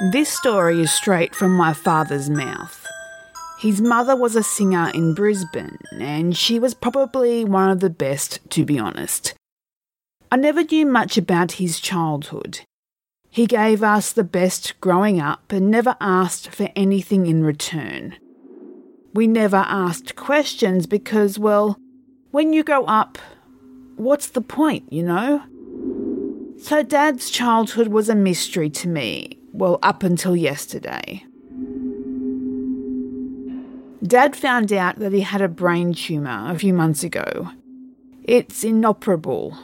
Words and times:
This 0.00 0.28
story 0.28 0.80
is 0.80 0.92
straight 0.92 1.34
from 1.34 1.56
my 1.56 1.72
father's 1.72 2.30
mouth. 2.30 2.86
His 3.58 3.80
mother 3.80 4.14
was 4.14 4.36
a 4.36 4.44
singer 4.44 4.92
in 4.94 5.12
Brisbane, 5.12 5.76
and 5.98 6.36
she 6.36 6.60
was 6.60 6.72
probably 6.72 7.44
one 7.44 7.68
of 7.68 7.80
the 7.80 7.90
best, 7.90 8.38
to 8.50 8.64
be 8.64 8.78
honest. 8.78 9.34
I 10.30 10.36
never 10.36 10.62
knew 10.62 10.86
much 10.86 11.18
about 11.18 11.52
his 11.52 11.80
childhood. 11.80 12.60
He 13.28 13.46
gave 13.46 13.82
us 13.82 14.12
the 14.12 14.22
best 14.22 14.80
growing 14.80 15.20
up 15.20 15.50
and 15.50 15.68
never 15.68 15.96
asked 16.00 16.54
for 16.54 16.68
anything 16.76 17.26
in 17.26 17.42
return. 17.42 18.14
We 19.14 19.26
never 19.26 19.64
asked 19.66 20.14
questions 20.14 20.86
because, 20.86 21.40
well, 21.40 21.76
when 22.30 22.52
you 22.52 22.62
grow 22.62 22.84
up, 22.84 23.18
what's 23.96 24.28
the 24.28 24.42
point, 24.42 24.92
you 24.92 25.02
know? 25.02 25.42
So, 26.56 26.84
Dad's 26.84 27.30
childhood 27.30 27.88
was 27.88 28.08
a 28.08 28.14
mystery 28.14 28.70
to 28.70 28.88
me, 28.88 29.37
well, 29.58 29.78
up 29.82 30.02
until 30.02 30.36
yesterday. 30.36 31.24
Dad 34.02 34.36
found 34.36 34.72
out 34.72 34.96
that 35.00 35.12
he 35.12 35.22
had 35.22 35.42
a 35.42 35.48
brain 35.48 35.92
tumour 35.92 36.52
a 36.52 36.58
few 36.58 36.72
months 36.72 37.02
ago. 37.02 37.50
It's 38.22 38.62
inoperable. 38.62 39.58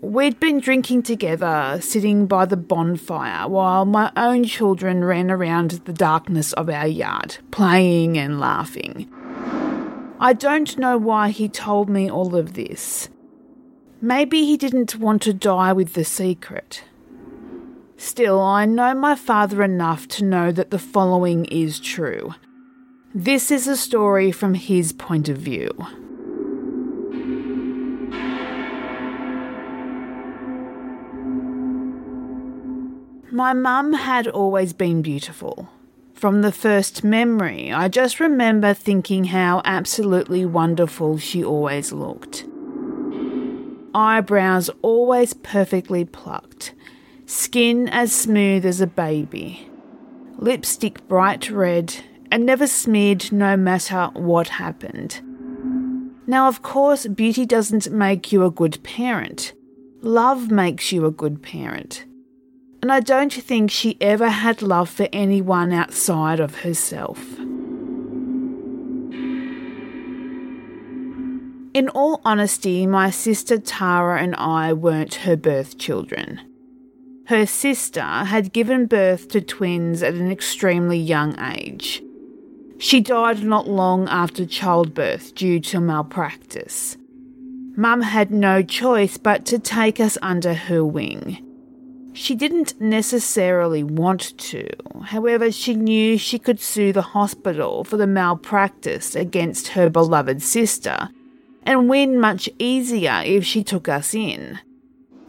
We'd 0.00 0.40
been 0.40 0.58
drinking 0.58 1.04
together, 1.04 1.78
sitting 1.80 2.26
by 2.26 2.44
the 2.46 2.56
bonfire, 2.56 3.48
while 3.48 3.84
my 3.84 4.10
own 4.16 4.42
children 4.44 5.04
ran 5.04 5.30
around 5.30 5.82
the 5.84 5.92
darkness 5.92 6.52
of 6.54 6.68
our 6.68 6.88
yard, 6.88 7.36
playing 7.52 8.18
and 8.18 8.40
laughing. 8.40 9.08
I 10.18 10.32
don't 10.32 10.76
know 10.76 10.98
why 10.98 11.30
he 11.30 11.48
told 11.48 11.88
me 11.88 12.10
all 12.10 12.34
of 12.34 12.54
this. 12.54 13.08
Maybe 14.00 14.44
he 14.44 14.56
didn't 14.56 14.96
want 14.96 15.22
to 15.22 15.32
die 15.32 15.72
with 15.72 15.92
the 15.92 16.04
secret. 16.04 16.82
Still, 18.02 18.40
I 18.40 18.66
know 18.66 18.94
my 18.94 19.14
father 19.14 19.62
enough 19.62 20.08
to 20.08 20.24
know 20.24 20.50
that 20.50 20.72
the 20.72 20.78
following 20.80 21.44
is 21.44 21.78
true. 21.78 22.34
This 23.14 23.52
is 23.52 23.68
a 23.68 23.76
story 23.76 24.32
from 24.32 24.54
his 24.54 24.92
point 24.92 25.28
of 25.28 25.38
view. 25.38 25.70
My 33.30 33.52
mum 33.52 33.92
had 33.92 34.26
always 34.26 34.72
been 34.72 35.00
beautiful. 35.00 35.70
From 36.12 36.42
the 36.42 36.50
first 36.50 37.04
memory, 37.04 37.72
I 37.72 37.86
just 37.86 38.18
remember 38.18 38.74
thinking 38.74 39.26
how 39.26 39.62
absolutely 39.64 40.44
wonderful 40.44 41.18
she 41.18 41.44
always 41.44 41.92
looked. 41.92 42.46
Eyebrows 43.94 44.70
always 44.82 45.34
perfectly 45.34 46.04
plucked, 46.04 46.74
skin 47.26 47.88
as 47.88 48.12
smooth 48.12 48.64
as 48.64 48.80
a 48.80 48.86
baby, 48.86 49.68
lipstick 50.36 51.06
bright 51.08 51.50
red, 51.50 51.96
and 52.30 52.46
never 52.46 52.66
smeared 52.66 53.32
no 53.32 53.56
matter 53.56 54.10
what 54.14 54.48
happened. 54.48 55.20
Now, 56.26 56.48
of 56.48 56.62
course, 56.62 57.06
beauty 57.06 57.44
doesn't 57.44 57.90
make 57.90 58.32
you 58.32 58.44
a 58.44 58.50
good 58.50 58.82
parent. 58.82 59.52
Love 60.00 60.50
makes 60.50 60.92
you 60.92 61.04
a 61.04 61.10
good 61.10 61.42
parent 61.42 62.04
and 62.82 62.90
I 62.90 62.98
don't 62.98 63.32
think 63.32 63.70
she 63.70 63.96
ever 64.00 64.28
had 64.28 64.60
love 64.60 64.90
for 64.90 65.08
anyone 65.12 65.72
outside 65.72 66.40
of 66.40 66.62
herself. 66.62 67.38
In 71.74 71.88
all 71.94 72.20
honesty, 72.24 72.86
my 72.86 73.08
sister 73.08 73.58
Tara 73.58 74.20
and 74.20 74.34
I 74.34 74.72
weren't 74.72 75.14
her 75.14 75.36
birth 75.36 75.78
children. 75.78 76.40
Her 77.32 77.46
sister 77.46 78.02
had 78.02 78.52
given 78.52 78.84
birth 78.84 79.28
to 79.28 79.40
twins 79.40 80.02
at 80.02 80.12
an 80.12 80.30
extremely 80.30 80.98
young 80.98 81.34
age. 81.40 82.02
She 82.76 83.00
died 83.00 83.42
not 83.42 83.66
long 83.66 84.06
after 84.06 84.44
childbirth 84.44 85.34
due 85.34 85.58
to 85.60 85.80
malpractice. 85.80 86.98
Mum 87.74 88.02
had 88.02 88.30
no 88.32 88.62
choice 88.62 89.16
but 89.16 89.46
to 89.46 89.58
take 89.58 89.98
us 89.98 90.18
under 90.20 90.52
her 90.52 90.84
wing. 90.84 91.42
She 92.12 92.34
didn't 92.34 92.78
necessarily 92.78 93.82
want 93.82 94.36
to, 94.36 94.68
however, 95.04 95.50
she 95.50 95.74
knew 95.74 96.18
she 96.18 96.38
could 96.38 96.60
sue 96.60 96.92
the 96.92 97.00
hospital 97.00 97.82
for 97.82 97.96
the 97.96 98.06
malpractice 98.06 99.14
against 99.14 99.68
her 99.68 99.88
beloved 99.88 100.42
sister 100.42 101.08
and 101.62 101.88
win 101.88 102.20
much 102.20 102.50
easier 102.58 103.22
if 103.24 103.42
she 103.42 103.64
took 103.64 103.88
us 103.88 104.12
in. 104.12 104.58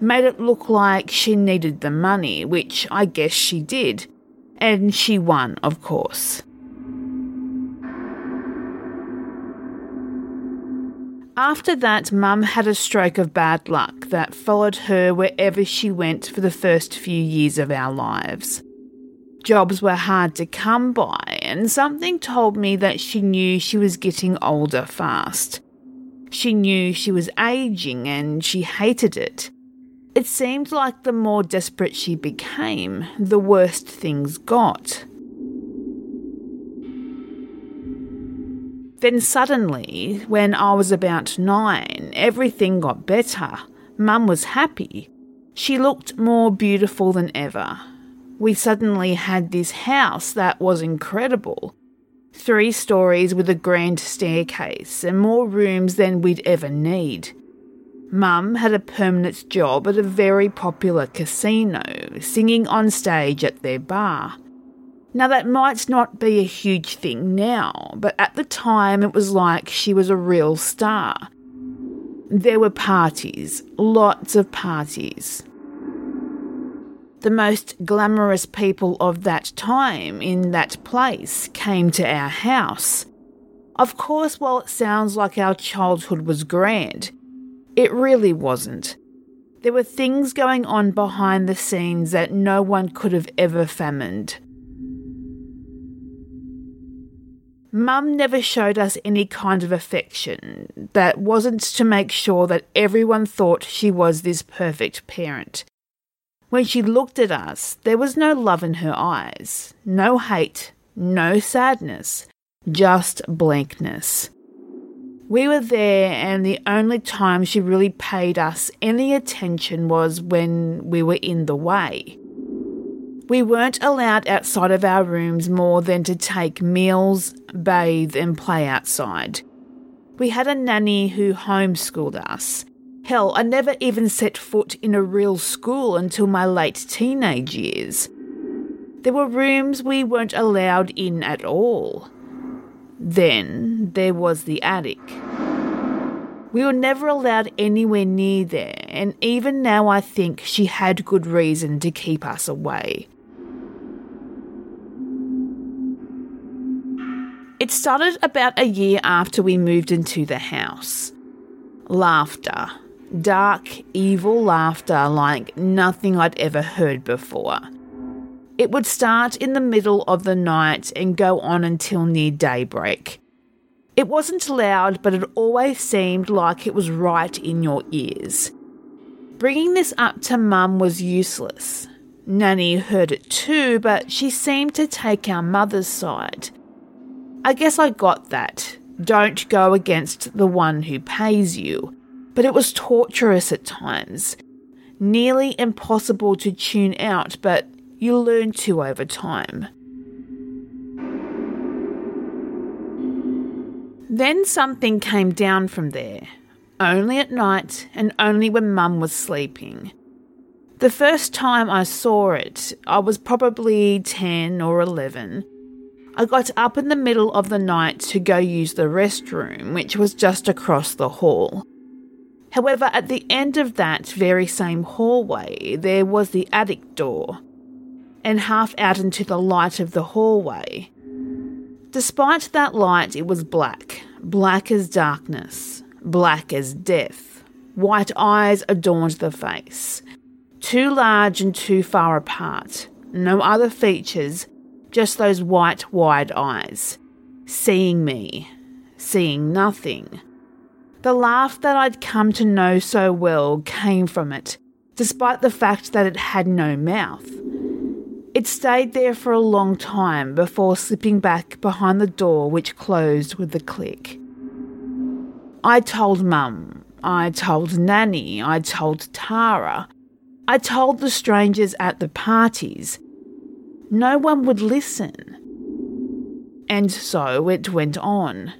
Made 0.03 0.25
it 0.25 0.37
look 0.37 0.67
like 0.67 1.09
she 1.09 1.33
needed 1.33 1.79
the 1.79 1.89
money, 1.89 2.43
which 2.43 2.85
I 2.91 3.05
guess 3.05 3.31
she 3.31 3.61
did, 3.61 4.05
and 4.57 4.93
she 4.93 5.17
won, 5.17 5.55
of 5.63 5.81
course. 5.81 6.43
After 11.37 11.73
that, 11.77 12.11
Mum 12.11 12.43
had 12.43 12.67
a 12.67 12.75
stroke 12.75 13.17
of 13.17 13.33
bad 13.33 13.69
luck 13.69 14.09
that 14.09 14.35
followed 14.35 14.75
her 14.75 15.13
wherever 15.13 15.63
she 15.63 15.89
went 15.89 16.25
for 16.25 16.41
the 16.41 16.51
first 16.51 16.99
few 16.99 17.23
years 17.23 17.57
of 17.57 17.71
our 17.71 17.93
lives. 17.93 18.61
Jobs 19.45 19.81
were 19.81 19.95
hard 19.95 20.35
to 20.35 20.45
come 20.45 20.91
by, 20.91 21.39
and 21.41 21.71
something 21.71 22.19
told 22.19 22.57
me 22.57 22.75
that 22.75 22.99
she 22.99 23.21
knew 23.21 23.57
she 23.57 23.77
was 23.77 23.95
getting 23.95 24.37
older 24.41 24.85
fast. 24.85 25.61
She 26.29 26.53
knew 26.53 26.91
she 26.91 27.13
was 27.13 27.29
aging 27.39 28.09
and 28.09 28.43
she 28.43 28.63
hated 28.63 29.15
it. 29.15 29.49
It 30.15 30.27
seemed 30.27 30.71
like 30.71 31.03
the 31.03 31.11
more 31.11 31.41
desperate 31.41 31.95
she 31.95 32.15
became, 32.15 33.07
the 33.17 33.39
worse 33.39 33.81
things 33.81 34.37
got. 34.37 35.05
Then 38.99 39.19
suddenly, 39.19 40.23
when 40.27 40.53
I 40.53 40.73
was 40.75 40.91
about 40.91 41.37
nine, 41.39 42.11
everything 42.13 42.79
got 42.79 43.07
better. 43.07 43.57
Mum 43.97 44.27
was 44.27 44.43
happy. 44.45 45.09
She 45.55 45.77
looked 45.79 46.17
more 46.17 46.51
beautiful 46.51 47.11
than 47.11 47.31
ever. 47.35 47.81
We 48.39 48.53
suddenly 48.53 49.15
had 49.15 49.51
this 49.51 49.71
house 49.71 50.31
that 50.33 50.61
was 50.61 50.81
incredible. 50.81 51.75
Three 52.33 52.71
stories 52.71 53.35
with 53.35 53.49
a 53.49 53.55
grand 53.55 53.99
staircase 53.99 55.03
and 55.03 55.19
more 55.19 55.47
rooms 55.47 55.95
than 55.95 56.21
we'd 56.21 56.41
ever 56.45 56.69
need. 56.69 57.31
Mum 58.13 58.53
had 58.53 58.75
a 58.75 58.79
permanent 58.79 59.49
job 59.49 59.87
at 59.87 59.97
a 59.97 60.03
very 60.03 60.47
popular 60.47 61.07
casino, 61.07 61.81
singing 62.21 62.67
on 62.67 62.91
stage 62.91 63.43
at 63.43 63.63
their 63.63 63.79
bar. 63.79 64.37
Now, 65.15 65.27
that 65.29 65.47
might 65.47 65.89
not 65.89 66.19
be 66.19 66.37
a 66.37 66.43
huge 66.43 66.97
thing 66.97 67.33
now, 67.33 67.89
but 67.95 68.13
at 68.19 68.35
the 68.35 68.43
time 68.43 69.01
it 69.01 69.15
was 69.15 69.31
like 69.31 69.67
she 69.67 69.95
was 69.95 70.11
a 70.11 70.15
real 70.15 70.55
star. 70.55 71.29
There 72.29 72.59
were 72.59 72.69
parties, 72.69 73.63
lots 73.79 74.35
of 74.35 74.51
parties. 74.51 75.41
The 77.21 77.31
most 77.31 77.83
glamorous 77.83 78.45
people 78.45 78.95
of 78.99 79.23
that 79.23 79.53
time 79.55 80.21
in 80.21 80.51
that 80.51 80.77
place 80.83 81.49
came 81.53 81.89
to 81.91 82.07
our 82.07 82.29
house. 82.29 83.07
Of 83.75 83.97
course, 83.97 84.39
while 84.39 84.59
it 84.59 84.69
sounds 84.69 85.17
like 85.17 85.39
our 85.39 85.55
childhood 85.55 86.27
was 86.27 86.43
grand, 86.43 87.11
it 87.75 87.91
really 87.91 88.33
wasn't. 88.33 88.97
There 89.61 89.73
were 89.73 89.83
things 89.83 90.33
going 90.33 90.65
on 90.65 90.91
behind 90.91 91.47
the 91.47 91.55
scenes 91.55 92.11
that 92.11 92.33
no 92.33 92.61
one 92.61 92.89
could 92.89 93.13
have 93.13 93.29
ever 93.37 93.65
fathomed. 93.65 94.37
Mum 97.71 98.15
never 98.15 98.39
showed 98.39 98.77
us 98.77 98.99
any 99.03 99.25
kind 99.25 99.63
of 99.63 99.71
affection 99.71 100.89
that 100.93 101.17
wasn't 101.17 101.61
to 101.61 101.83
make 101.83 102.11
sure 102.11 102.45
that 102.45 102.67
everyone 102.75 103.25
thought 103.25 103.63
she 103.63 103.89
was 103.89 104.21
this 104.21 104.43
perfect 104.43 105.07
parent. 105.07 105.65
When 106.49 106.65
she 106.65 106.83
looked 106.83 107.17
at 107.17 107.31
us, 107.31 107.77
there 107.83 107.97
was 107.97 108.15
no 108.15 108.33
love 108.33 108.63
in 108.63 108.75
her 108.75 108.93
eyes, 108.95 109.73
no 109.85 110.19
hate, 110.19 110.71
no 110.95 111.39
sadness, 111.39 112.27
just 112.71 113.23
blankness. 113.27 114.29
We 115.33 115.47
were 115.47 115.61
there, 115.61 116.11
and 116.11 116.45
the 116.45 116.59
only 116.67 116.99
time 116.99 117.43
she 117.43 117.59
really 117.59 117.89
paid 117.89 118.37
us 118.37 118.69
any 118.83 119.15
attention 119.15 119.87
was 119.87 120.21
when 120.21 120.87
we 120.87 121.01
were 121.01 121.17
in 121.23 121.47
the 121.47 121.55
way. 121.55 122.19
We 123.29 123.41
weren't 123.41 123.83
allowed 123.83 124.27
outside 124.27 124.69
of 124.69 124.85
our 124.85 125.03
rooms 125.03 125.49
more 125.49 125.81
than 125.81 126.03
to 126.03 126.15
take 126.15 126.61
meals, 126.61 127.33
bathe, 127.63 128.15
and 128.15 128.37
play 128.37 128.67
outside. 128.67 129.41
We 130.19 130.29
had 130.29 130.45
a 130.45 130.53
nanny 130.53 131.07
who 131.07 131.33
homeschooled 131.33 132.23
us. 132.29 132.65
Hell, 133.03 133.33
I 133.35 133.41
never 133.41 133.75
even 133.79 134.09
set 134.09 134.37
foot 134.37 134.75
in 134.83 134.93
a 134.93 135.01
real 135.01 135.39
school 135.39 135.97
until 135.97 136.27
my 136.27 136.45
late 136.45 136.85
teenage 136.87 137.55
years. 137.55 138.07
There 139.01 139.13
were 139.13 139.25
rooms 139.25 139.81
we 139.81 140.03
weren't 140.03 140.33
allowed 140.33 140.91
in 140.91 141.23
at 141.23 141.43
all. 141.43 142.11
Then 143.05 143.91
there 143.95 144.13
was 144.13 144.45
the 144.45 144.63
attic. 144.63 144.97
We 146.53 146.63
were 146.63 146.71
never 146.71 147.09
allowed 147.09 147.51
anywhere 147.57 148.05
near 148.05 148.45
there, 148.45 148.85
and 148.87 149.13
even 149.19 149.61
now 149.61 149.89
I 149.89 149.99
think 149.99 150.39
she 150.39 150.67
had 150.67 151.03
good 151.03 151.27
reason 151.27 151.81
to 151.81 151.91
keep 151.91 152.25
us 152.25 152.47
away. 152.47 153.09
It 157.59 157.71
started 157.71 158.17
about 158.23 158.57
a 158.57 158.65
year 158.65 159.01
after 159.03 159.43
we 159.43 159.57
moved 159.57 159.91
into 159.91 160.25
the 160.25 160.39
house. 160.39 161.11
Laughter. 161.89 162.71
Dark, 163.21 163.67
evil 163.93 164.41
laughter 164.43 165.09
like 165.09 165.57
nothing 165.57 166.17
I'd 166.17 166.39
ever 166.39 166.61
heard 166.61 167.03
before. 167.03 167.59
It 168.57 168.71
would 168.71 168.85
start 168.85 169.35
in 169.37 169.53
the 169.53 169.61
middle 169.61 170.03
of 170.03 170.23
the 170.23 170.35
night 170.35 170.91
and 170.95 171.17
go 171.17 171.39
on 171.39 171.63
until 171.63 172.05
near 172.05 172.31
daybreak. 172.31 173.19
It 173.95 174.07
wasn't 174.07 174.49
loud, 174.49 175.01
but 175.01 175.13
it 175.13 175.29
always 175.35 175.79
seemed 175.79 176.29
like 176.29 176.65
it 176.65 176.73
was 176.73 176.89
right 176.89 177.37
in 177.37 177.63
your 177.63 177.83
ears. 177.91 178.51
Bringing 179.37 179.73
this 179.73 179.93
up 179.97 180.21
to 180.21 180.37
Mum 180.37 180.79
was 180.79 181.01
useless. 181.01 181.87
Nanny 182.25 182.77
heard 182.77 183.11
it 183.11 183.29
too, 183.29 183.79
but 183.79 184.11
she 184.11 184.29
seemed 184.29 184.73
to 184.75 184.87
take 184.87 185.27
our 185.27 185.43
mother's 185.43 185.87
side. 185.87 186.49
I 187.43 187.53
guess 187.53 187.77
I 187.77 187.89
got 187.89 188.29
that. 188.29 188.77
Don't 189.01 189.49
go 189.49 189.73
against 189.73 190.35
the 190.37 190.47
one 190.47 190.83
who 190.83 190.99
pays 190.99 191.57
you. 191.57 191.95
But 192.33 192.45
it 192.45 192.53
was 192.53 192.73
torturous 192.73 193.51
at 193.51 193.65
times. 193.65 194.37
Nearly 194.99 195.55
impossible 195.59 196.35
to 196.37 196.51
tune 196.51 196.95
out, 196.99 197.37
but 197.41 197.67
you'll 198.03 198.25
learn 198.25 198.51
to 198.51 198.83
over 198.83 199.05
time. 199.05 199.65
Then 204.09 204.43
something 204.43 204.99
came 204.99 205.31
down 205.31 205.69
from 205.69 205.91
there, 205.91 206.27
only 206.81 207.17
at 207.19 207.31
night 207.31 207.87
and 207.95 208.13
only 208.19 208.49
when 208.49 208.73
Mum 208.73 208.99
was 208.99 209.13
sleeping. 209.13 209.93
The 210.79 210.89
first 210.89 211.33
time 211.33 211.69
I 211.69 211.83
saw 211.83 212.31
it, 212.33 212.73
I 212.85 212.99
was 212.99 213.17
probably 213.17 214.01
10 214.01 214.61
or 214.61 214.81
11. 214.81 215.45
I 216.15 216.25
got 216.25 216.51
up 216.57 216.77
in 216.77 216.89
the 216.89 216.97
middle 216.97 217.31
of 217.31 217.47
the 217.47 217.57
night 217.57 218.01
to 218.11 218.19
go 218.19 218.37
use 218.37 218.73
the 218.73 218.83
restroom, 218.83 219.73
which 219.73 219.95
was 219.95 220.13
just 220.13 220.49
across 220.49 220.93
the 220.93 221.07
hall. 221.07 221.63
However, 222.51 222.89
at 222.91 223.07
the 223.07 223.25
end 223.29 223.55
of 223.55 223.75
that 223.75 224.07
very 224.07 224.45
same 224.45 224.83
hallway, 224.83 225.77
there 225.77 226.05
was 226.05 226.31
the 226.31 226.49
attic 226.51 226.95
door 226.95 227.39
and 228.23 228.39
half 228.39 228.73
out 228.77 228.99
into 228.99 229.23
the 229.23 229.39
light 229.39 229.79
of 229.79 229.91
the 229.91 230.03
hallway. 230.03 230.89
Despite 231.91 232.49
that 232.53 232.73
light, 232.73 233.15
it 233.15 233.27
was 233.27 233.43
black, 233.43 234.01
black 234.21 234.71
as 234.71 234.89
darkness, 234.89 235.83
black 236.01 236.51
as 236.51 236.73
death. 236.73 237.43
White 237.75 238.11
eyes 238.15 238.63
adorned 238.69 239.13
the 239.13 239.31
face, 239.31 240.01
too 240.59 240.93
large 240.93 241.41
and 241.41 241.53
too 241.53 241.83
far 241.83 242.17
apart. 242.17 242.87
No 243.11 243.41
other 243.41 243.69
features, 243.69 244.47
just 244.91 245.17
those 245.17 245.43
white, 245.43 245.91
wide 245.93 246.31
eyes. 246.31 246.97
Seeing 247.45 248.05
me, 248.05 248.49
seeing 248.97 249.51
nothing. 249.53 250.21
The 251.01 251.13
laugh 251.13 251.59
that 251.61 251.75
I'd 251.75 251.99
come 251.99 252.31
to 252.33 252.45
know 252.45 252.79
so 252.79 253.11
well 253.11 253.61
came 253.65 254.07
from 254.07 254.31
it, 254.31 254.57
despite 254.95 255.41
the 255.41 255.51
fact 255.51 255.91
that 255.91 256.05
it 256.05 256.17
had 256.17 256.47
no 256.47 256.77
mouth. 256.77 257.29
It 258.33 258.47
stayed 258.47 258.93
there 258.93 259.13
for 259.13 259.31
a 259.31 259.39
long 259.39 259.75
time 259.75 260.33
before 260.33 260.75
slipping 260.75 261.19
back 261.19 261.61
behind 261.61 262.01
the 262.01 262.07
door, 262.07 262.49
which 262.49 262.75
closed 262.75 263.35
with 263.35 263.53
a 263.53 263.59
click. 263.59 264.19
I 265.63 265.79
told 265.79 266.23
Mum, 266.23 266.83
I 267.03 267.29
told 267.29 267.77
Nanny, 267.77 268.41
I 268.41 268.59
told 268.59 269.13
Tara, 269.13 269.87
I 270.47 270.57
told 270.57 270.99
the 270.99 271.11
strangers 271.11 271.75
at 271.79 271.99
the 271.99 272.09
parties. 272.09 272.97
No 273.91 274.17
one 274.17 274.45
would 274.45 274.61
listen. 274.61 276.65
And 276.67 276.91
so 276.91 277.49
it 277.49 277.69
went 277.69 277.99
on. 277.99 278.51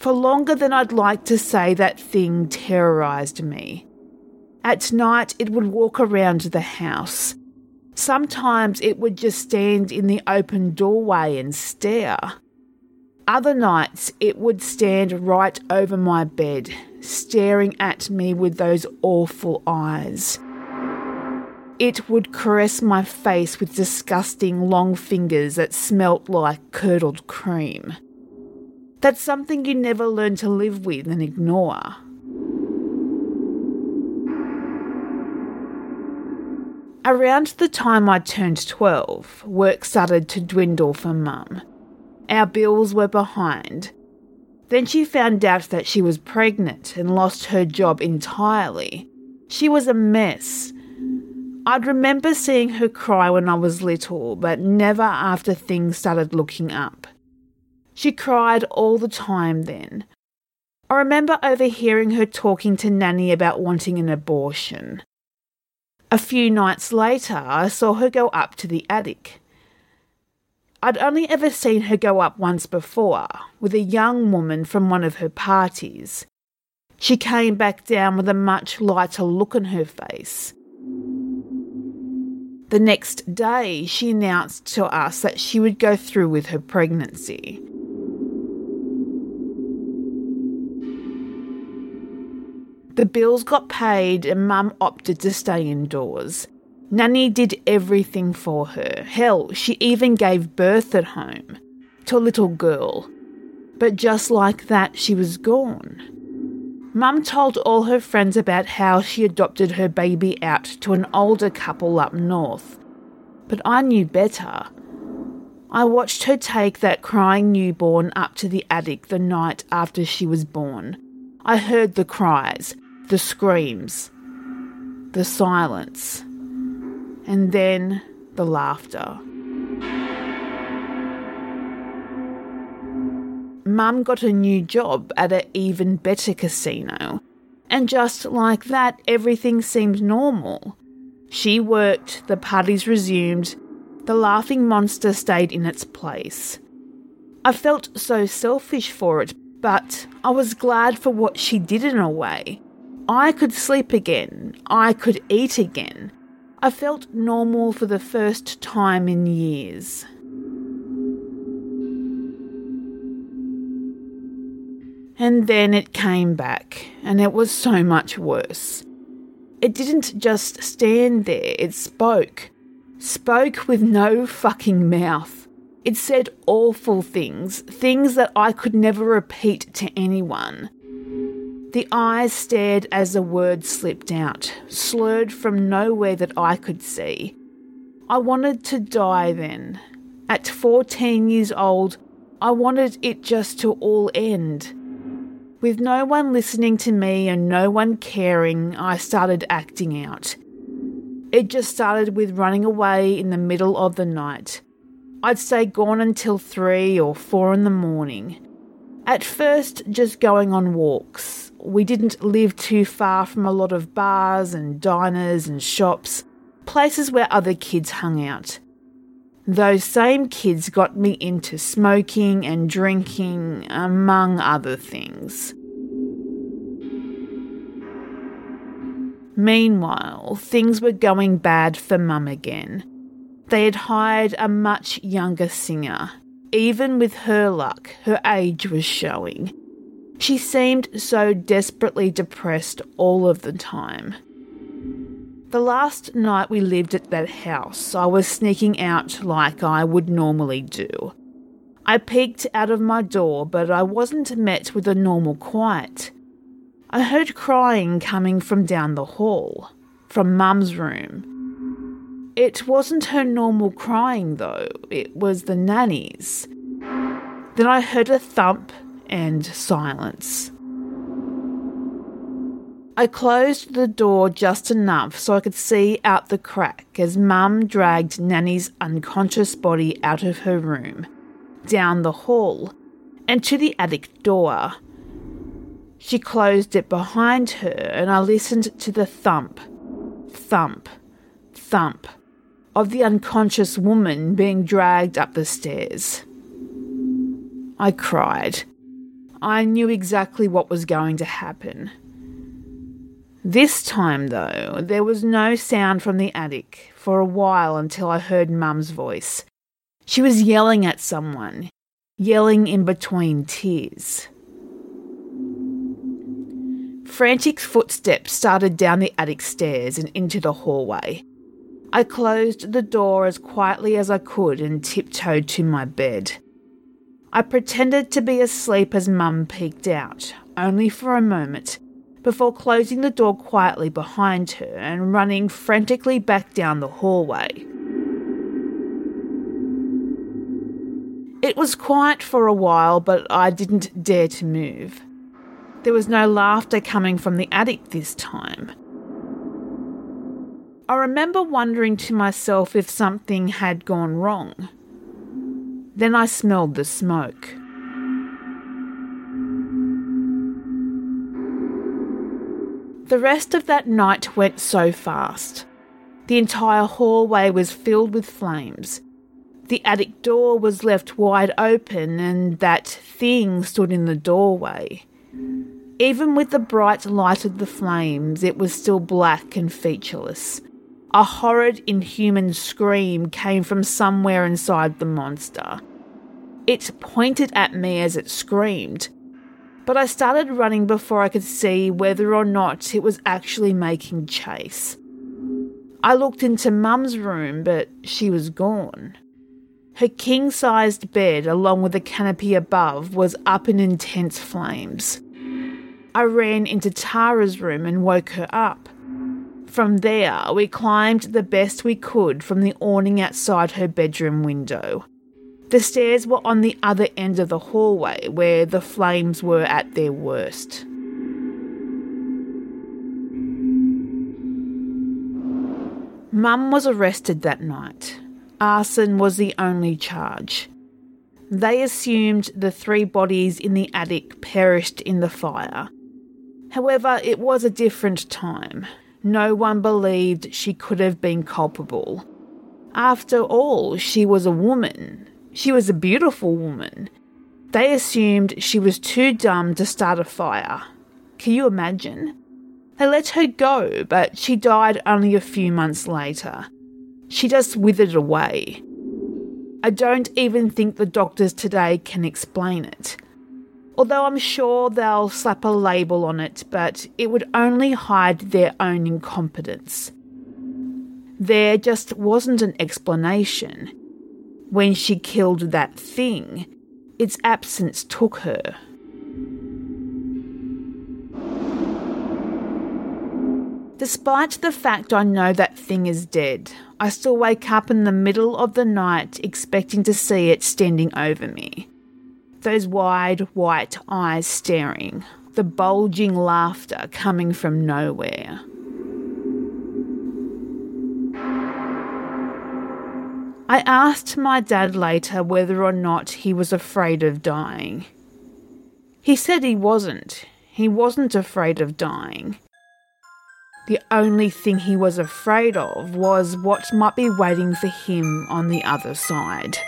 For 0.00 0.10
longer 0.10 0.56
than 0.56 0.72
I'd 0.72 0.90
like 0.90 1.24
to 1.26 1.38
say, 1.38 1.74
that 1.74 2.00
thing 2.00 2.48
terrorised 2.48 3.40
me. 3.40 3.86
At 4.64 4.92
night, 4.92 5.36
it 5.38 5.50
would 5.50 5.68
walk 5.68 6.00
around 6.00 6.40
the 6.40 6.60
house 6.60 7.36
Sometimes 7.94 8.80
it 8.80 8.98
would 8.98 9.16
just 9.16 9.38
stand 9.38 9.92
in 9.92 10.06
the 10.06 10.20
open 10.26 10.74
doorway 10.74 11.38
and 11.38 11.54
stare. 11.54 12.18
Other 13.28 13.54
nights 13.54 14.12
it 14.18 14.38
would 14.38 14.62
stand 14.62 15.26
right 15.26 15.58
over 15.70 15.96
my 15.96 16.24
bed, 16.24 16.70
staring 17.00 17.74
at 17.78 18.10
me 18.10 18.34
with 18.34 18.56
those 18.56 18.86
awful 19.02 19.62
eyes. 19.66 20.38
It 21.78 22.08
would 22.08 22.32
caress 22.32 22.82
my 22.82 23.02
face 23.02 23.60
with 23.60 23.74
disgusting 23.74 24.68
long 24.70 24.94
fingers 24.94 25.56
that 25.56 25.72
smelt 25.72 26.28
like 26.28 26.70
curdled 26.70 27.26
cream. 27.26 27.94
That's 29.00 29.20
something 29.20 29.64
you 29.64 29.74
never 29.74 30.06
learn 30.06 30.36
to 30.36 30.48
live 30.48 30.86
with 30.86 31.08
and 31.08 31.20
ignore. 31.20 31.96
Around 37.04 37.48
the 37.58 37.68
time 37.68 38.08
I 38.08 38.20
turned 38.20 38.64
12, 38.64 39.44
work 39.44 39.84
started 39.84 40.28
to 40.28 40.40
dwindle 40.40 40.94
for 40.94 41.12
Mum. 41.12 41.60
Our 42.28 42.46
bills 42.46 42.94
were 42.94 43.08
behind. 43.08 43.90
Then 44.68 44.86
she 44.86 45.04
found 45.04 45.44
out 45.44 45.64
that 45.64 45.86
she 45.86 46.00
was 46.00 46.16
pregnant 46.16 46.96
and 46.96 47.12
lost 47.12 47.46
her 47.46 47.64
job 47.64 48.00
entirely. 48.00 49.08
She 49.48 49.68
was 49.68 49.88
a 49.88 49.94
mess. 49.94 50.72
I'd 51.66 51.86
remember 51.86 52.34
seeing 52.34 52.68
her 52.68 52.88
cry 52.88 53.30
when 53.30 53.48
I 53.48 53.54
was 53.54 53.82
little, 53.82 54.36
but 54.36 54.60
never 54.60 55.02
after 55.02 55.54
things 55.54 55.98
started 55.98 56.32
looking 56.32 56.70
up. 56.70 57.08
She 57.94 58.12
cried 58.12 58.62
all 58.64 58.96
the 58.96 59.08
time 59.08 59.64
then. 59.64 60.04
I 60.88 60.98
remember 60.98 61.40
overhearing 61.42 62.12
her 62.12 62.26
talking 62.26 62.76
to 62.76 62.90
Nanny 62.90 63.32
about 63.32 63.60
wanting 63.60 63.98
an 63.98 64.08
abortion. 64.08 65.02
A 66.12 66.18
few 66.18 66.50
nights 66.50 66.92
later, 66.92 67.42
I 67.42 67.68
saw 67.68 67.94
her 67.94 68.10
go 68.10 68.28
up 68.28 68.54
to 68.56 68.66
the 68.66 68.84
attic. 68.90 69.40
I'd 70.82 70.98
only 70.98 71.26
ever 71.30 71.48
seen 71.48 71.84
her 71.84 71.96
go 71.96 72.20
up 72.20 72.38
once 72.38 72.66
before, 72.66 73.28
with 73.60 73.72
a 73.72 73.80
young 73.80 74.30
woman 74.30 74.66
from 74.66 74.90
one 74.90 75.04
of 75.04 75.14
her 75.16 75.30
parties. 75.30 76.26
She 76.98 77.16
came 77.16 77.54
back 77.54 77.86
down 77.86 78.18
with 78.18 78.28
a 78.28 78.34
much 78.34 78.78
lighter 78.78 79.22
look 79.22 79.54
on 79.54 79.64
her 79.64 79.86
face. 79.86 80.52
The 82.68 82.78
next 82.78 83.34
day, 83.34 83.86
she 83.86 84.10
announced 84.10 84.66
to 84.74 84.84
us 84.84 85.22
that 85.22 85.40
she 85.40 85.60
would 85.60 85.78
go 85.78 85.96
through 85.96 86.28
with 86.28 86.48
her 86.48 86.60
pregnancy. 86.60 87.58
The 92.94 93.06
bills 93.06 93.42
got 93.42 93.70
paid 93.70 94.26
and 94.26 94.46
Mum 94.46 94.74
opted 94.80 95.18
to 95.20 95.32
stay 95.32 95.62
indoors. 95.66 96.46
Nanny 96.90 97.30
did 97.30 97.58
everything 97.66 98.34
for 98.34 98.66
her. 98.66 99.02
Hell, 99.04 99.50
she 99.52 99.78
even 99.80 100.14
gave 100.14 100.54
birth 100.56 100.94
at 100.94 101.04
home 101.04 101.58
to 102.04 102.18
a 102.18 102.18
little 102.18 102.48
girl. 102.48 103.08
But 103.78 103.96
just 103.96 104.30
like 104.30 104.66
that, 104.66 104.98
she 104.98 105.14
was 105.14 105.38
gone. 105.38 106.90
Mum 106.92 107.22
told 107.22 107.56
all 107.56 107.84
her 107.84 107.98
friends 107.98 108.36
about 108.36 108.66
how 108.66 109.00
she 109.00 109.24
adopted 109.24 109.72
her 109.72 109.88
baby 109.88 110.40
out 110.42 110.64
to 110.80 110.92
an 110.92 111.06
older 111.14 111.48
couple 111.48 111.98
up 111.98 112.12
north. 112.12 112.78
But 113.48 113.62
I 113.64 113.80
knew 113.80 114.04
better. 114.04 114.66
I 115.70 115.84
watched 115.84 116.24
her 116.24 116.36
take 116.36 116.80
that 116.80 117.00
crying 117.00 117.50
newborn 117.50 118.12
up 118.14 118.34
to 118.36 118.48
the 118.48 118.66
attic 118.68 119.06
the 119.06 119.18
night 119.18 119.64
after 119.72 120.04
she 120.04 120.26
was 120.26 120.44
born. 120.44 120.98
I 121.46 121.56
heard 121.56 121.94
the 121.94 122.04
cries, 122.04 122.76
the 123.08 123.18
screams, 123.18 124.10
the 125.12 125.24
silence, 125.24 126.20
and 127.26 127.52
then 127.52 128.02
the 128.34 128.46
laughter. 128.46 129.18
Mum 133.64 134.02
got 134.02 134.22
a 134.22 134.32
new 134.32 134.60
job 134.62 135.12
at 135.16 135.32
an 135.32 135.42
even 135.54 135.96
better 135.96 136.34
casino. 136.34 137.20
And 137.70 137.88
just 137.88 138.24
like 138.26 138.64
that, 138.64 139.00
everything 139.08 139.62
seemed 139.62 140.02
normal. 140.02 140.76
She 141.30 141.58
worked, 141.60 142.26
the 142.26 142.36
parties 142.36 142.86
resumed, 142.86 143.56
the 144.04 144.14
laughing 144.14 144.66
monster 144.66 145.12
stayed 145.12 145.52
in 145.52 145.64
its 145.64 145.84
place. 145.84 146.58
I 147.44 147.52
felt 147.52 147.88
so 147.98 148.26
selfish 148.26 148.90
for 148.90 149.22
it, 149.22 149.34
but 149.60 150.06
I 150.22 150.30
was 150.30 150.54
glad 150.54 150.98
for 150.98 151.10
what 151.10 151.38
she 151.38 151.58
did 151.58 151.84
in 151.84 151.98
a 151.98 152.10
way. 152.10 152.60
I 153.14 153.30
could 153.30 153.52
sleep 153.52 153.92
again, 153.92 154.56
I 154.68 154.94
could 154.94 155.22
eat 155.28 155.58
again. 155.58 156.12
I 156.62 156.70
felt 156.70 157.12
normal 157.12 157.74
for 157.74 157.84
the 157.84 157.98
first 157.98 158.62
time 158.62 159.06
in 159.06 159.26
years. 159.26 160.06
And 165.18 165.46
then 165.46 165.74
it 165.74 165.92
came 165.92 166.34
back, 166.36 166.86
and 167.02 167.20
it 167.20 167.34
was 167.34 167.50
so 167.50 167.84
much 167.84 168.16
worse. 168.16 168.82
It 169.60 169.74
didn't 169.74 170.18
just 170.18 170.62
stand 170.62 171.26
there, 171.26 171.54
it 171.58 171.74
spoke. 171.74 172.50
Spoke 172.96 173.68
with 173.68 173.82
no 173.82 174.26
fucking 174.26 174.88
mouth. 174.88 175.48
It 175.84 175.98
said 175.98 176.30
awful 176.46 177.02
things, 177.02 177.60
things 177.60 178.14
that 178.14 178.32
I 178.34 178.52
could 178.52 178.74
never 178.74 179.04
repeat 179.04 179.74
to 179.74 179.90
anyone. 179.98 180.70
The 181.72 181.88
eyes 181.90 182.34
stared 182.34 182.86
as 182.92 183.14
the 183.14 183.22
words 183.22 183.66
slipped 183.66 184.12
out, 184.12 184.52
slurred 184.68 185.32
from 185.32 185.70
nowhere 185.70 186.14
that 186.16 186.32
I 186.36 186.56
could 186.56 186.82
see. 186.82 187.34
I 188.10 188.18
wanted 188.18 188.62
to 188.64 188.78
die 188.78 189.32
then. 189.32 189.80
At 190.28 190.46
14 190.46 191.30
years 191.30 191.50
old, 191.50 191.96
I 192.42 192.50
wanted 192.50 192.98
it 193.00 193.22
just 193.22 193.58
to 193.60 193.72
all 193.74 194.10
end. 194.14 194.74
With 195.62 195.80
no 195.80 196.04
one 196.04 196.34
listening 196.34 196.76
to 196.78 196.92
me 196.92 197.28
and 197.28 197.48
no 197.48 197.70
one 197.70 197.96
caring, 197.96 198.76
I 198.76 198.98
started 198.98 199.44
acting 199.48 200.04
out. 200.04 200.36
It 201.30 201.48
just 201.48 201.70
started 201.70 202.16
with 202.16 202.36
running 202.36 202.66
away 202.66 203.18
in 203.18 203.30
the 203.30 203.38
middle 203.38 203.78
of 203.78 203.94
the 203.94 204.04
night. 204.04 204.60
I'd 205.22 205.38
stay 205.38 205.64
gone 205.64 206.02
until 206.02 206.36
three 206.36 207.00
or 207.00 207.14
four 207.14 207.54
in 207.54 207.64
the 207.64 207.70
morning. 207.70 208.46
At 209.06 209.24
first, 209.24 209.84
just 209.88 210.20
going 210.20 210.52
on 210.52 210.74
walks. 210.74 211.51
We 211.64 211.84
didn't 211.84 212.24
live 212.24 212.56
too 212.56 212.84
far 212.84 213.24
from 213.24 213.46
a 213.46 213.52
lot 213.52 213.70
of 213.70 213.94
bars 213.94 214.52
and 214.52 214.80
diners 214.80 215.46
and 215.46 215.62
shops, 215.62 216.24
places 216.66 217.12
where 217.12 217.28
other 217.30 217.54
kids 217.54 217.90
hung 217.90 218.26
out. 218.26 218.58
Those 219.46 219.84
same 219.84 220.28
kids 220.28 220.70
got 220.70 220.96
me 220.96 221.12
into 221.20 221.58
smoking 221.58 222.44
and 222.44 222.68
drinking, 222.68 223.68
among 223.70 224.40
other 224.40 224.76
things. 224.76 225.54
Meanwhile, 229.36 230.34
things 230.40 230.82
were 230.82 230.92
going 230.92 231.36
bad 231.36 231.76
for 231.76 231.96
Mum 231.96 232.26
again. 232.26 232.82
They 233.50 233.66
had 233.66 233.76
hired 233.76 234.34
a 234.36 234.48
much 234.48 234.98
younger 235.04 235.48
singer. 235.48 236.10
Even 236.50 236.98
with 236.98 237.14
her 237.14 237.50
luck, 237.50 237.94
her 238.02 238.20
age 238.26 238.68
was 238.68 238.84
showing. 238.84 239.54
She 240.22 240.38
seemed 240.38 241.02
so 241.02 241.34
desperately 241.34 242.08
depressed 242.12 242.80
all 242.96 243.28
of 243.28 243.42
the 243.42 243.52
time. 243.52 244.14
The 245.48 245.58
last 245.58 246.14
night 246.14 246.48
we 246.48 246.60
lived 246.60 246.94
at 246.94 247.10
that 247.10 247.28
house, 247.28 247.92
I 247.96 248.06
was 248.06 248.28
sneaking 248.28 248.78
out 248.80 249.24
like 249.24 249.64
I 249.64 249.82
would 249.82 250.08
normally 250.08 250.62
do. 250.62 251.12
I 251.84 251.98
peeked 251.98 252.46
out 252.54 252.70
of 252.70 252.80
my 252.80 253.02
door, 253.02 253.44
but 253.44 253.68
I 253.68 253.82
wasn't 253.82 254.36
met 254.36 254.76
with 254.76 254.86
a 254.86 254.94
normal 254.94 255.34
quiet. 255.34 256.12
I 256.90 257.02
heard 257.02 257.34
crying 257.34 257.98
coming 257.98 258.38
from 258.38 258.64
down 258.64 258.94
the 258.94 259.16
hall, 259.16 259.72
from 260.08 260.36
Mum's 260.36 260.76
room. 260.76 262.30
It 262.36 262.68
wasn't 262.68 263.06
her 263.06 263.24
normal 263.24 263.72
crying, 263.72 264.36
though, 264.36 264.68
it 264.88 265.16
was 265.16 265.42
the 265.42 265.56
nanny's. 265.56 266.46
Then 267.56 267.66
I 267.66 267.80
heard 267.80 268.08
a 268.08 268.20
thump 268.20 268.70
and 269.12 269.44
silence. 269.44 270.50
I 272.96 273.06
closed 273.06 273.74
the 273.74 273.86
door 273.86 274.30
just 274.30 274.70
enough 274.70 275.18
so 275.18 275.34
I 275.34 275.40
could 275.40 275.54
see 275.54 276.00
out 276.02 276.30
the 276.30 276.38
crack 276.38 276.98
as 276.98 277.16
Mum 277.16 277.66
dragged 277.66 278.20
Nanny's 278.20 278.72
unconscious 278.80 279.54
body 279.54 280.02
out 280.02 280.22
of 280.22 280.38
her 280.40 280.58
room, 280.58 281.06
down 281.66 282.02
the 282.02 282.12
hall, 282.12 282.72
and 283.28 283.44
to 283.44 283.56
the 283.56 283.76
attic 283.78 284.22
door. 284.22 284.72
She 285.98 286.18
closed 286.18 286.74
it 286.74 286.88
behind 286.88 287.50
her, 287.50 287.68
and 287.68 288.10
I 288.10 288.18
listened 288.20 288.78
to 288.80 288.90
the 288.90 289.06
thump, 289.06 289.60
thump, 290.30 290.88
thump 291.52 292.08
of 292.74 292.90
the 292.90 293.04
unconscious 293.04 293.76
woman 293.76 294.34
being 294.34 294.64
dragged 294.64 295.18
up 295.18 295.34
the 295.34 295.44
stairs. 295.44 296.24
I 297.78 297.90
cried. 297.90 298.64
I 299.42 299.64
knew 299.64 299.88
exactly 299.88 300.46
what 300.46 300.70
was 300.70 300.84
going 300.84 301.16
to 301.16 301.24
happen. 301.24 301.90
This 303.44 303.82
time, 303.82 304.28
though, 304.28 304.78
there 304.80 305.02
was 305.02 305.24
no 305.24 305.56
sound 305.56 306.00
from 306.00 306.16
the 306.16 306.32
attic 306.32 306.92
for 306.94 307.18
a 307.18 307.24
while 307.24 307.76
until 307.76 308.08
I 308.08 308.20
heard 308.20 308.50
Mum's 308.50 308.90
voice. 308.90 309.44
She 310.06 310.22
was 310.22 310.42
yelling 310.42 310.86
at 310.86 311.00
someone, 311.00 311.70
yelling 312.16 312.68
in 312.68 312.84
between 312.84 313.44
tears. 313.44 314.28
Frantic 317.04 317.58
footsteps 317.58 318.32
started 318.32 318.76
down 318.76 319.00
the 319.00 319.12
attic 319.18 319.42
stairs 319.42 319.98
and 319.98 320.08
into 320.14 320.38
the 320.38 320.52
hallway. 320.52 321.24
I 321.92 322.04
closed 322.04 322.72
the 322.72 322.80
door 322.80 323.26
as 323.26 323.38
quietly 323.38 323.96
as 323.96 324.08
I 324.08 324.18
could 324.18 324.60
and 324.60 324.84
tiptoed 324.84 325.48
to 325.48 325.64
my 325.64 325.84
bed. 325.84 326.38
I 327.34 327.40
pretended 327.40 328.10
to 328.10 328.20
be 328.20 328.42
asleep 328.42 328.94
as 328.94 329.08
Mum 329.08 329.46
peeked 329.46 329.88
out, 329.88 330.34
only 330.58 330.90
for 330.90 331.16
a 331.16 331.22
moment, 331.22 331.78
before 332.22 332.52
closing 332.52 333.00
the 333.00 333.08
door 333.08 333.34
quietly 333.34 333.88
behind 333.88 334.50
her 334.52 334.76
and 334.76 335.14
running 335.14 335.48
frantically 335.48 336.18
back 336.18 336.52
down 336.52 336.80
the 336.80 336.88
hallway. 336.88 337.48
It 341.40 341.56
was 341.56 341.74
quiet 341.74 342.22
for 342.22 342.46
a 342.46 342.52
while, 342.52 343.00
but 343.00 343.26
I 343.30 343.48
didn't 343.48 344.04
dare 344.04 344.28
to 344.28 344.44
move. 344.44 345.00
There 345.84 345.94
was 345.94 346.08
no 346.08 346.28
laughter 346.28 346.82
coming 346.82 347.16
from 347.16 347.38
the 347.38 347.48
attic 347.50 347.88
this 347.88 348.14
time. 348.14 348.72
I 350.86 350.96
remember 350.96 351.42
wondering 351.42 351.96
to 351.96 352.14
myself 352.14 352.76
if 352.76 352.90
something 352.90 353.48
had 353.48 353.86
gone 353.86 354.16
wrong. 354.16 354.68
Then 355.94 356.14
I 356.14 356.26
smelled 356.26 356.74
the 356.74 356.84
smoke. 356.84 357.54
The 363.08 363.18
rest 363.18 363.52
of 363.52 363.66
that 363.66 363.86
night 363.86 364.36
went 364.36 364.58
so 364.58 364.90
fast. 364.90 365.66
The 366.28 366.38
entire 366.38 366.84
hallway 366.84 367.50
was 367.50 367.70
filled 367.70 368.14
with 368.14 368.24
flames. 368.24 369.02
The 369.68 369.84
attic 369.84 370.22
door 370.22 370.58
was 370.58 370.82
left 370.82 371.18
wide 371.18 371.52
open, 371.58 372.18
and 372.20 372.58
that 372.60 372.86
thing 372.86 373.64
stood 373.64 373.92
in 373.92 374.06
the 374.06 374.16
doorway. 374.16 375.04
Even 375.98 376.34
with 376.34 376.50
the 376.50 376.58
bright 376.58 377.04
light 377.04 377.44
of 377.44 377.58
the 377.58 377.66
flames, 377.66 378.42
it 378.42 378.56
was 378.56 378.72
still 378.72 379.00
black 379.00 379.56
and 379.56 379.70
featureless. 379.70 380.62
A 381.14 381.24
horrid, 381.24 381.82
inhuman 381.86 382.54
scream 382.54 383.28
came 383.28 383.62
from 383.62 383.84
somewhere 383.84 384.46
inside 384.46 384.98
the 384.98 385.04
monster. 385.04 385.80
It 386.66 386.90
pointed 387.00 387.52
at 387.54 387.74
me 387.74 388.00
as 388.00 388.16
it 388.16 388.30
screamed, 388.30 389.10
but 389.84 389.96
I 389.96 390.06
started 390.06 390.50
running 390.50 390.86
before 390.86 391.22
I 391.22 391.28
could 391.28 391.42
see 391.42 391.90
whether 391.90 392.34
or 392.34 392.46
not 392.46 392.94
it 392.94 393.02
was 393.02 393.20
actually 393.26 393.74
making 393.74 394.26
chase. 394.26 394.96
I 396.02 396.14
looked 396.14 396.42
into 396.42 396.70
Mum's 396.70 397.18
room, 397.18 397.62
but 397.62 397.88
she 398.02 398.30
was 398.30 398.48
gone. 398.48 399.16
Her 399.96 400.08
king 400.08 400.50
sized 400.50 401.12
bed, 401.12 401.46
along 401.46 401.82
with 401.82 401.92
the 401.92 402.00
canopy 402.00 402.54
above, 402.54 403.14
was 403.14 403.36
up 403.44 403.68
in 403.68 403.78
intense 403.78 404.38
flames. 404.38 405.20
I 406.14 406.22
ran 406.22 406.66
into 406.66 406.90
Tara's 406.90 407.60
room 407.60 407.84
and 407.84 408.02
woke 408.02 408.30
her 408.30 408.48
up. 408.50 408.88
From 409.72 409.96
there, 409.96 410.38
we 410.52 410.68
climbed 410.68 411.22
the 411.22 411.42
best 411.42 411.82
we 411.82 411.96
could 411.96 412.44
from 412.44 412.60
the 412.60 412.74
awning 412.78 413.22
outside 413.22 413.70
her 413.70 413.88
bedroom 413.88 414.42
window. 414.42 415.06
The 415.70 415.80
stairs 415.80 416.26
were 416.26 416.46
on 416.46 416.60
the 416.60 416.78
other 416.82 417.08
end 417.16 417.38
of 417.38 417.48
the 417.48 417.58
hallway 417.58 418.28
where 418.28 418.66
the 418.66 418.82
flames 418.82 419.42
were 419.42 419.62
at 419.62 419.94
their 419.94 420.12
worst. 420.12 420.84
Mum 426.32 426.70
was 426.70 426.86
arrested 426.86 427.40
that 427.40 427.62
night. 427.62 428.20
Arson 428.60 429.16
was 429.16 429.38
the 429.38 429.54
only 429.58 429.96
charge. 429.96 430.68
They 431.50 431.82
assumed 431.82 432.50
the 432.54 432.70
three 432.70 433.04
bodies 433.04 433.58
in 433.58 433.72
the 433.72 433.88
attic 433.94 434.42
perished 434.42 435.00
in 435.00 435.20
the 435.20 435.30
fire. 435.30 435.88
However, 436.72 437.20
it 437.24 437.38
was 437.38 437.64
a 437.64 437.70
different 437.70 438.28
time. 438.28 438.86
No 439.24 439.54
one 439.54 439.82
believed 439.82 440.52
she 440.52 440.74
could 440.74 440.98
have 440.98 441.20
been 441.20 441.42
culpable. 441.44 442.26
After 442.94 443.40
all, 443.40 443.96
she 443.96 444.26
was 444.26 444.46
a 444.46 444.50
woman. 444.50 445.28
She 445.52 445.70
was 445.70 445.88
a 445.88 445.94
beautiful 445.94 446.56
woman. 446.56 447.08
They 447.70 447.94
assumed 447.94 448.62
she 448.62 448.78
was 448.78 448.98
too 448.98 449.32
dumb 449.32 449.74
to 449.76 449.86
start 449.86 450.18
a 450.18 450.24
fire. 450.24 450.82
Can 451.38 451.52
you 451.52 451.66
imagine? 451.66 452.36
They 452.98 453.06
let 453.06 453.30
her 453.30 453.46
go, 453.46 454.04
but 454.04 454.36
she 454.36 454.56
died 454.56 455.00
only 455.06 455.34
a 455.34 455.40
few 455.40 455.72
months 455.72 456.06
later. 456.06 456.66
She 457.28 457.48
just 457.48 457.76
withered 457.76 458.14
away. 458.14 458.82
I 459.82 459.90
don't 459.90 460.28
even 460.36 460.70
think 460.70 460.96
the 460.96 461.06
doctors 461.06 461.52
today 461.52 461.98
can 461.98 462.24
explain 462.24 462.84
it. 462.84 463.16
Although 463.96 464.24
I'm 464.24 464.38
sure 464.38 464.88
they'll 464.88 465.28
slap 465.28 465.64
a 465.64 465.68
label 465.68 466.24
on 466.24 466.40
it, 466.40 466.64
but 466.70 467.06
it 467.18 467.30
would 467.30 467.48
only 467.52 467.92
hide 467.92 468.38
their 468.38 468.74
own 468.80 469.06
incompetence. 469.06 470.12
There 471.38 471.76
just 471.76 472.16
wasn't 472.16 472.62
an 472.62 472.74
explanation. 472.80 473.92
When 474.70 474.94
she 474.94 475.18
killed 475.18 475.72
that 475.72 475.94
thing, 475.96 476.66
its 477.18 477.36
absence 477.44 478.04
took 478.04 478.38
her. 478.38 478.76
Despite 483.98 484.52
the 484.62 484.72
fact 484.72 485.12
I 485.12 485.22
know 485.22 485.52
that 485.52 485.78
thing 485.78 486.06
is 486.06 486.26
dead, 486.26 486.72
I 486.98 487.08
still 487.08 487.36
wake 487.36 487.70
up 487.70 487.90
in 487.90 488.04
the 488.04 488.10
middle 488.10 488.56
of 488.56 488.74
the 488.74 488.84
night 488.84 489.38
expecting 489.44 490.02
to 490.04 490.14
see 490.14 490.50
it 490.50 490.62
standing 490.62 491.16
over 491.16 491.46
me. 491.46 491.88
Those 492.62 492.86
wide 492.86 493.40
white 493.54 493.98
eyes 494.08 494.46
staring, 494.46 495.24
the 495.54 495.64
bulging 495.64 496.34
laughter 496.34 497.08
coming 497.10 497.52
from 497.52 497.84
nowhere. 497.84 498.60
I 503.68 503.82
asked 503.84 504.36
my 504.36 504.60
dad 504.60 504.94
later 504.94 505.42
whether 505.42 505.82
or 505.82 505.92
not 505.92 506.30
he 506.30 506.54
was 506.54 506.72
afraid 506.72 507.24
of 507.24 507.42
dying. 507.42 508.04
He 509.22 509.34
said 509.34 509.64
he 509.64 509.74
wasn't. 509.74 510.44
He 510.70 510.86
wasn't 510.88 511.34
afraid 511.34 511.80
of 511.80 511.96
dying. 511.96 512.58
The 513.88 513.98
only 514.12 514.50
thing 514.50 514.78
he 514.78 514.96
was 514.96 515.18
afraid 515.18 515.76
of 515.76 516.14
was 516.14 516.56
what 516.58 516.92
might 516.92 517.16
be 517.16 517.28
waiting 517.28 517.74
for 517.74 517.88
him 517.88 518.46
on 518.48 518.68
the 518.68 518.84
other 518.84 519.14
side. 519.14 519.78